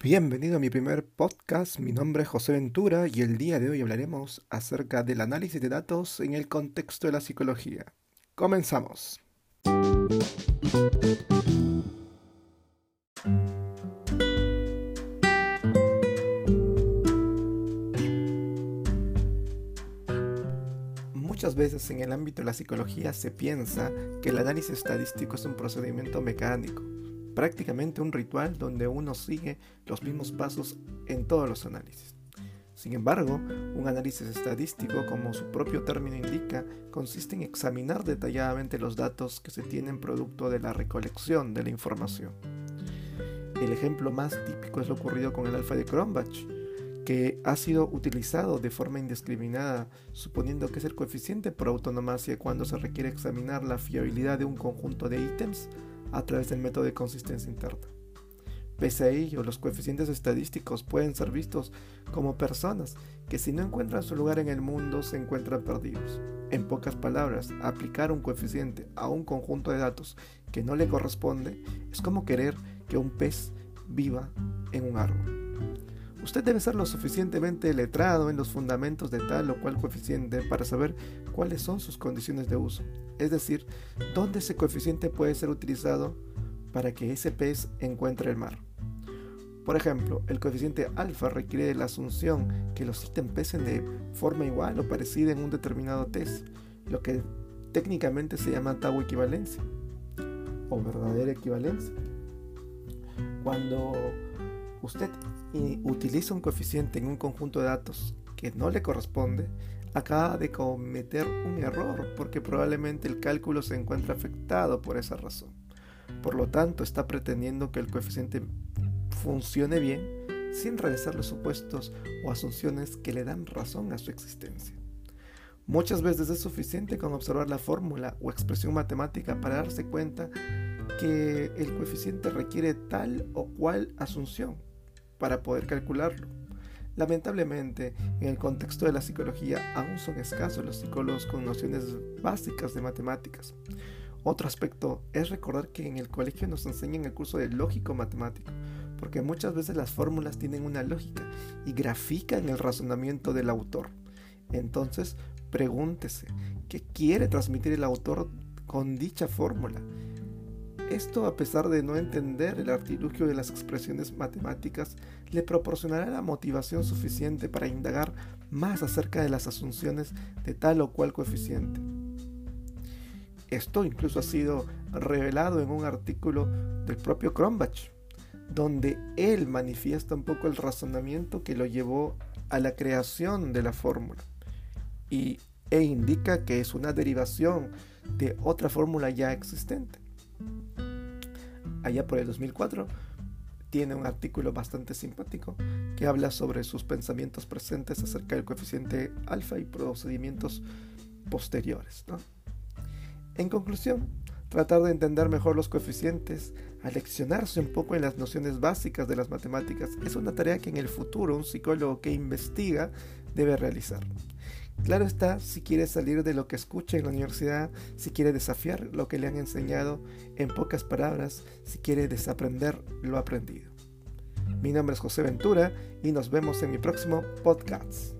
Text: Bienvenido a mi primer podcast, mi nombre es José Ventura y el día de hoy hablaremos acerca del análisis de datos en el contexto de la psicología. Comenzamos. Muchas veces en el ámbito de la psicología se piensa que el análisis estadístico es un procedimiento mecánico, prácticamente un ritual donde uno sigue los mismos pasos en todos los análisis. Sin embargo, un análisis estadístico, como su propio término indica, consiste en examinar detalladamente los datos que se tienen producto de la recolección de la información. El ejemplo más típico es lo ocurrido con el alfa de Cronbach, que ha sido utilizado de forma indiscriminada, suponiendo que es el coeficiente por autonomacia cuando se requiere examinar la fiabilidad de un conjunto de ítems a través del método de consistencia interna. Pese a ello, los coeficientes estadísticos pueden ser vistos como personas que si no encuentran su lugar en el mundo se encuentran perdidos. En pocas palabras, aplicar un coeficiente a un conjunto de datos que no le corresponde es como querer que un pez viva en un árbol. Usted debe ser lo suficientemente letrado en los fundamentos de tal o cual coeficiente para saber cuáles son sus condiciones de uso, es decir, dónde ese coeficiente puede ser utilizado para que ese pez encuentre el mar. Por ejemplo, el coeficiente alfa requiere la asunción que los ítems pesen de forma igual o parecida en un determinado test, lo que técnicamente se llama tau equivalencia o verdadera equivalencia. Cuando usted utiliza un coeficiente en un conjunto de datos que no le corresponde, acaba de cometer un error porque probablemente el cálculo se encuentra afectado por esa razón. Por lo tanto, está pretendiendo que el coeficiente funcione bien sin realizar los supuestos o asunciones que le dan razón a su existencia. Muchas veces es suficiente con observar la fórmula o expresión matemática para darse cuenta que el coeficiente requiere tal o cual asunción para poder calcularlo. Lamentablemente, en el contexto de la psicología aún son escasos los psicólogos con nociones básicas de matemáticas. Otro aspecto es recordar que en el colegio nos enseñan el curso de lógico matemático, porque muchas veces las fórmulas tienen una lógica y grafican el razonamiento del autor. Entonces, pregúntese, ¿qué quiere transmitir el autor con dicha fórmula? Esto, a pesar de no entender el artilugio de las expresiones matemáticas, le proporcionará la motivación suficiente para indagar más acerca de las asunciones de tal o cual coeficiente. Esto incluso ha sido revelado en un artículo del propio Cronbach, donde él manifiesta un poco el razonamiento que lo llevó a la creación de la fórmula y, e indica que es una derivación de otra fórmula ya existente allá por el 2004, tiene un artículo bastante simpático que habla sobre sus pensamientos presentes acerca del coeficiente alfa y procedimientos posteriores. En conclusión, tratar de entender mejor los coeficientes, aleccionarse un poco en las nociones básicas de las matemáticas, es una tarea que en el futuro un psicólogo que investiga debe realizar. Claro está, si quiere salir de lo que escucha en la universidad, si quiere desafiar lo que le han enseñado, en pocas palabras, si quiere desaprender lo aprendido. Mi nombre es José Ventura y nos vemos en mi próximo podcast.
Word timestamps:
Bienvenido 0.00 0.58
a 0.58 0.60
mi 0.60 0.70
primer 0.70 1.04
podcast, 1.04 1.80
mi 1.80 1.90
nombre 1.90 2.22
es 2.22 2.28
José 2.28 2.52
Ventura 2.52 3.08
y 3.12 3.22
el 3.22 3.36
día 3.36 3.58
de 3.58 3.68
hoy 3.68 3.80
hablaremos 3.80 4.46
acerca 4.48 5.02
del 5.02 5.20
análisis 5.20 5.60
de 5.60 5.68
datos 5.68 6.20
en 6.20 6.34
el 6.34 6.46
contexto 6.46 7.08
de 7.08 7.14
la 7.14 7.20
psicología. 7.20 7.84
Comenzamos. 8.36 9.20
Muchas 21.12 21.56
veces 21.56 21.90
en 21.90 22.02
el 22.02 22.12
ámbito 22.12 22.42
de 22.42 22.46
la 22.46 22.52
psicología 22.52 23.12
se 23.12 23.32
piensa 23.32 23.90
que 24.22 24.28
el 24.28 24.38
análisis 24.38 24.70
estadístico 24.70 25.34
es 25.34 25.44
un 25.44 25.56
procedimiento 25.56 26.20
mecánico, 26.20 26.84
prácticamente 27.38 28.02
un 28.02 28.10
ritual 28.10 28.58
donde 28.58 28.88
uno 28.88 29.14
sigue 29.14 29.60
los 29.86 30.02
mismos 30.02 30.32
pasos 30.32 30.76
en 31.06 31.24
todos 31.24 31.48
los 31.48 31.66
análisis. 31.66 32.16
Sin 32.74 32.94
embargo, 32.94 33.40
un 33.76 33.86
análisis 33.86 34.26
estadístico, 34.26 35.06
como 35.06 35.32
su 35.32 35.44
propio 35.52 35.84
término 35.84 36.16
indica, 36.16 36.64
consiste 36.90 37.36
en 37.36 37.42
examinar 37.42 38.02
detalladamente 38.02 38.76
los 38.80 38.96
datos 38.96 39.38
que 39.38 39.52
se 39.52 39.62
tienen 39.62 40.00
producto 40.00 40.50
de 40.50 40.58
la 40.58 40.72
recolección 40.72 41.54
de 41.54 41.62
la 41.62 41.70
información. 41.70 42.32
El 43.62 43.70
ejemplo 43.70 44.10
más 44.10 44.36
típico 44.44 44.80
es 44.80 44.88
lo 44.88 44.96
ocurrido 44.96 45.32
con 45.32 45.46
el 45.46 45.54
alfa 45.54 45.76
de 45.76 45.84
Cronbach, 45.84 46.44
que 47.06 47.40
ha 47.44 47.54
sido 47.54 47.88
utilizado 47.88 48.58
de 48.58 48.70
forma 48.70 48.98
indiscriminada, 48.98 49.88
suponiendo 50.10 50.66
que 50.66 50.80
es 50.80 50.84
el 50.84 50.96
coeficiente 50.96 51.52
por 51.52 51.68
autonomacia 51.68 52.36
cuando 52.36 52.64
se 52.64 52.78
requiere 52.78 53.10
examinar 53.10 53.62
la 53.62 53.78
fiabilidad 53.78 54.40
de 54.40 54.44
un 54.44 54.56
conjunto 54.56 55.08
de 55.08 55.22
ítems 55.22 55.68
a 56.12 56.24
través 56.24 56.48
del 56.48 56.60
método 56.60 56.84
de 56.84 56.94
consistencia 56.94 57.50
interna. 57.50 57.86
Pese 58.78 59.04
a 59.04 59.08
ello, 59.08 59.42
los 59.42 59.58
coeficientes 59.58 60.08
estadísticos 60.08 60.84
pueden 60.84 61.14
ser 61.16 61.32
vistos 61.32 61.72
como 62.12 62.38
personas 62.38 62.96
que 63.28 63.38
si 63.38 63.52
no 63.52 63.62
encuentran 63.62 64.04
su 64.04 64.14
lugar 64.14 64.38
en 64.38 64.48
el 64.48 64.60
mundo 64.60 65.02
se 65.02 65.16
encuentran 65.16 65.62
perdidos. 65.62 66.20
En 66.50 66.68
pocas 66.68 66.94
palabras, 66.94 67.50
aplicar 67.60 68.12
un 68.12 68.20
coeficiente 68.20 68.86
a 68.94 69.08
un 69.08 69.24
conjunto 69.24 69.72
de 69.72 69.78
datos 69.78 70.16
que 70.52 70.62
no 70.62 70.76
le 70.76 70.86
corresponde 70.86 71.62
es 71.90 72.00
como 72.00 72.24
querer 72.24 72.54
que 72.88 72.96
un 72.96 73.10
pez 73.10 73.52
viva 73.88 74.30
en 74.72 74.88
un 74.88 74.96
árbol. 74.96 75.47
Usted 76.28 76.44
debe 76.44 76.60
ser 76.60 76.74
lo 76.74 76.84
suficientemente 76.84 77.72
letrado 77.72 78.28
en 78.28 78.36
los 78.36 78.50
fundamentos 78.50 79.10
de 79.10 79.18
tal 79.18 79.48
o 79.48 79.58
cual 79.62 79.78
coeficiente 79.78 80.42
para 80.42 80.66
saber 80.66 80.94
cuáles 81.32 81.62
son 81.62 81.80
sus 81.80 81.96
condiciones 81.96 82.50
de 82.50 82.56
uso, 82.56 82.82
es 83.18 83.30
decir, 83.30 83.64
dónde 84.14 84.40
ese 84.40 84.54
coeficiente 84.54 85.08
puede 85.08 85.34
ser 85.34 85.48
utilizado 85.48 86.14
para 86.70 86.92
que 86.92 87.12
ese 87.12 87.30
pez 87.30 87.70
encuentre 87.78 88.30
el 88.30 88.36
mar. 88.36 88.58
Por 89.64 89.74
ejemplo, 89.74 90.20
el 90.26 90.38
coeficiente 90.38 90.90
alfa 90.96 91.30
requiere 91.30 91.74
la 91.74 91.86
asunción 91.86 92.74
que 92.74 92.84
los 92.84 93.02
ítems 93.06 93.32
pesen 93.32 93.64
de 93.64 93.82
forma 94.12 94.44
igual 94.44 94.78
o 94.78 94.86
parecida 94.86 95.32
en 95.32 95.38
un 95.38 95.48
determinado 95.48 96.08
test, 96.08 96.46
lo 96.90 97.00
que 97.00 97.22
técnicamente 97.72 98.36
se 98.36 98.50
llama 98.50 98.78
tau 98.78 99.00
equivalencia 99.00 99.62
o 100.68 100.78
verdadera 100.78 101.32
equivalencia. 101.32 101.94
Cuando 103.42 103.94
usted 104.82 105.10
utiliza 105.84 106.34
un 106.34 106.40
coeficiente 106.40 106.98
en 106.98 107.06
un 107.06 107.16
conjunto 107.16 107.60
de 107.60 107.66
datos 107.66 108.14
que 108.36 108.52
no 108.52 108.70
le 108.70 108.82
corresponde, 108.82 109.48
acaba 109.94 110.38
de 110.38 110.50
cometer 110.50 111.26
un 111.26 111.58
error 111.58 112.14
porque 112.16 112.40
probablemente 112.40 113.08
el 113.08 113.20
cálculo 113.20 113.62
se 113.62 113.74
encuentra 113.74 114.14
afectado 114.14 114.80
por 114.80 114.96
esa 114.96 115.16
razón. 115.16 115.50
Por 116.22 116.34
lo 116.34 116.48
tanto, 116.48 116.82
está 116.82 117.06
pretendiendo 117.06 117.70
que 117.70 117.80
el 117.80 117.90
coeficiente 117.90 118.42
funcione 119.22 119.80
bien 119.80 120.26
sin 120.52 120.78
realizar 120.78 121.14
los 121.14 121.26
supuestos 121.26 121.92
o 122.24 122.30
asunciones 122.30 122.96
que 122.96 123.12
le 123.12 123.24
dan 123.24 123.46
razón 123.46 123.92
a 123.92 123.98
su 123.98 124.10
existencia. 124.10 124.74
Muchas 125.66 126.00
veces 126.00 126.30
es 126.30 126.40
suficiente 126.40 126.96
con 126.96 127.12
observar 127.12 127.50
la 127.50 127.58
fórmula 127.58 128.16
o 128.20 128.30
expresión 128.30 128.72
matemática 128.72 129.38
para 129.40 129.56
darse 129.56 129.84
cuenta 129.84 130.30
que 130.98 131.52
el 131.56 131.76
coeficiente 131.76 132.30
requiere 132.30 132.72
tal 132.72 133.28
o 133.34 133.48
cual 133.48 133.92
asunción 133.98 134.56
para 135.18 135.42
poder 135.42 135.66
calcularlo. 135.66 136.26
Lamentablemente, 136.96 137.94
en 138.20 138.28
el 138.28 138.38
contexto 138.38 138.84
de 138.84 138.92
la 138.92 139.02
psicología 139.02 139.72
aún 139.76 139.98
son 139.98 140.18
escasos 140.18 140.64
los 140.64 140.76
psicólogos 140.76 141.26
con 141.26 141.44
nociones 141.44 141.84
básicas 142.20 142.74
de 142.74 142.82
matemáticas. 142.82 143.54
Otro 144.24 144.48
aspecto 144.48 145.00
es 145.12 145.30
recordar 145.30 145.68
que 145.68 145.86
en 145.86 145.96
el 145.96 146.08
colegio 146.08 146.48
nos 146.48 146.66
enseñan 146.66 147.04
el 147.04 147.14
curso 147.14 147.38
de 147.38 147.48
lógico 147.48 147.94
matemático, 147.94 148.50
porque 148.98 149.22
muchas 149.22 149.54
veces 149.54 149.76
las 149.76 149.92
fórmulas 149.92 150.38
tienen 150.38 150.64
una 150.64 150.82
lógica 150.82 151.22
y 151.64 151.72
grafican 151.72 152.48
el 152.48 152.58
razonamiento 152.58 153.32
del 153.32 153.48
autor. 153.48 153.90
Entonces, 154.52 155.16
pregúntese, 155.50 156.26
¿qué 156.68 156.82
quiere 156.82 157.28
transmitir 157.28 157.72
el 157.72 157.84
autor 157.84 158.28
con 158.66 158.96
dicha 158.96 159.28
fórmula? 159.28 159.80
Esto, 160.90 161.26
a 161.26 161.36
pesar 161.36 161.68
de 161.68 161.82
no 161.82 161.96
entender 161.96 162.58
el 162.58 162.70
artilugio 162.70 163.26
de 163.26 163.34
las 163.34 163.50
expresiones 163.50 164.16
matemáticas, 164.16 164.96
le 165.30 165.42
proporcionará 165.42 166.06
la 166.06 166.22
motivación 166.22 166.82
suficiente 166.82 167.50
para 167.50 167.66
indagar 167.66 168.14
más 168.50 168.82
acerca 168.82 169.22
de 169.22 169.28
las 169.28 169.46
asunciones 169.46 170.14
de 170.44 170.54
tal 170.54 170.80
o 170.80 170.90
cual 170.92 171.12
coeficiente. 171.12 171.78
Esto 173.50 173.84
incluso 173.84 174.18
ha 174.18 174.22
sido 174.22 174.64
revelado 174.90 175.60
en 175.60 175.70
un 175.70 175.84
artículo 175.84 176.46
del 176.86 176.96
propio 176.96 177.34
Cronbach, 177.34 177.90
donde 178.48 178.98
él 179.18 179.46
manifiesta 179.46 180.14
un 180.14 180.22
poco 180.22 180.46
el 180.46 180.56
razonamiento 180.56 181.42
que 181.42 181.54
lo 181.54 181.66
llevó 181.66 182.16
a 182.48 182.60
la 182.60 182.76
creación 182.76 183.52
de 183.52 183.62
la 183.62 183.74
fórmula 183.74 184.22
y, 185.10 185.38
e 185.68 185.82
indica 185.82 186.46
que 186.46 186.60
es 186.60 186.74
una 186.74 186.94
derivación 186.94 187.72
de 188.16 188.38
otra 188.42 188.70
fórmula 188.70 189.10
ya 189.10 189.34
existente 189.34 190.07
allá 191.82 192.06
por 192.06 192.18
el 192.18 192.26
2004, 192.26 192.86
tiene 193.70 193.94
un 193.94 194.06
artículo 194.06 194.52
bastante 194.52 194.94
simpático 194.94 195.56
que 195.96 196.06
habla 196.06 196.30
sobre 196.30 196.64
sus 196.64 196.84
pensamientos 196.84 197.46
presentes 197.46 198.02
acerca 198.02 198.34
del 198.34 198.44
coeficiente 198.44 199.12
alfa 199.26 199.58
y 199.58 199.64
procedimientos 199.64 200.62
posteriores. 201.30 202.04
En 203.34 203.48
conclusión, 203.48 204.08
tratar 204.48 204.82
de 204.82 204.90
entender 204.90 205.28
mejor 205.28 205.54
los 205.54 205.68
coeficientes, 205.68 206.54
aleccionarse 206.82 207.60
un 207.60 207.72
poco 207.72 207.94
en 207.94 208.02
las 208.02 208.16
nociones 208.16 208.60
básicas 208.60 209.06
de 209.06 209.16
las 209.16 209.28
matemáticas, 209.28 209.90
es 210.04 210.16
una 210.16 210.34
tarea 210.34 210.58
que 210.58 210.70
en 210.70 210.76
el 210.76 210.88
futuro 210.88 211.36
un 211.36 211.44
psicólogo 211.44 212.00
que 212.00 212.12
investiga 212.12 212.90
debe 213.34 213.56
realizar. 213.56 214.00
Claro 214.84 215.04
está, 215.04 215.38
si 215.40 215.60
quiere 215.60 215.86
salir 215.86 216.22
de 216.22 216.34
lo 216.34 216.48
que 216.48 216.56
escucha 216.56 216.96
en 216.96 217.04
la 217.04 217.10
universidad, 217.10 217.70
si 217.96 218.10
quiere 218.10 218.32
desafiar 218.32 218.88
lo 218.92 219.08
que 219.08 219.18
le 219.18 219.26
han 219.26 219.36
enseñado, 219.36 220.00
en 220.36 220.48
pocas 220.48 220.84
palabras, 220.84 221.44
si 221.64 221.78
quiere 221.78 222.08
desaprender 222.08 222.82
lo 223.02 223.18
aprendido. 223.18 223.70
Mi 224.62 224.72
nombre 224.72 224.94
es 224.94 225.00
José 225.00 225.22
Ventura 225.22 225.72
y 226.02 226.12
nos 226.12 226.30
vemos 226.30 226.62
en 226.62 226.70
mi 226.70 226.78
próximo 226.78 227.22
podcast. 227.44 228.14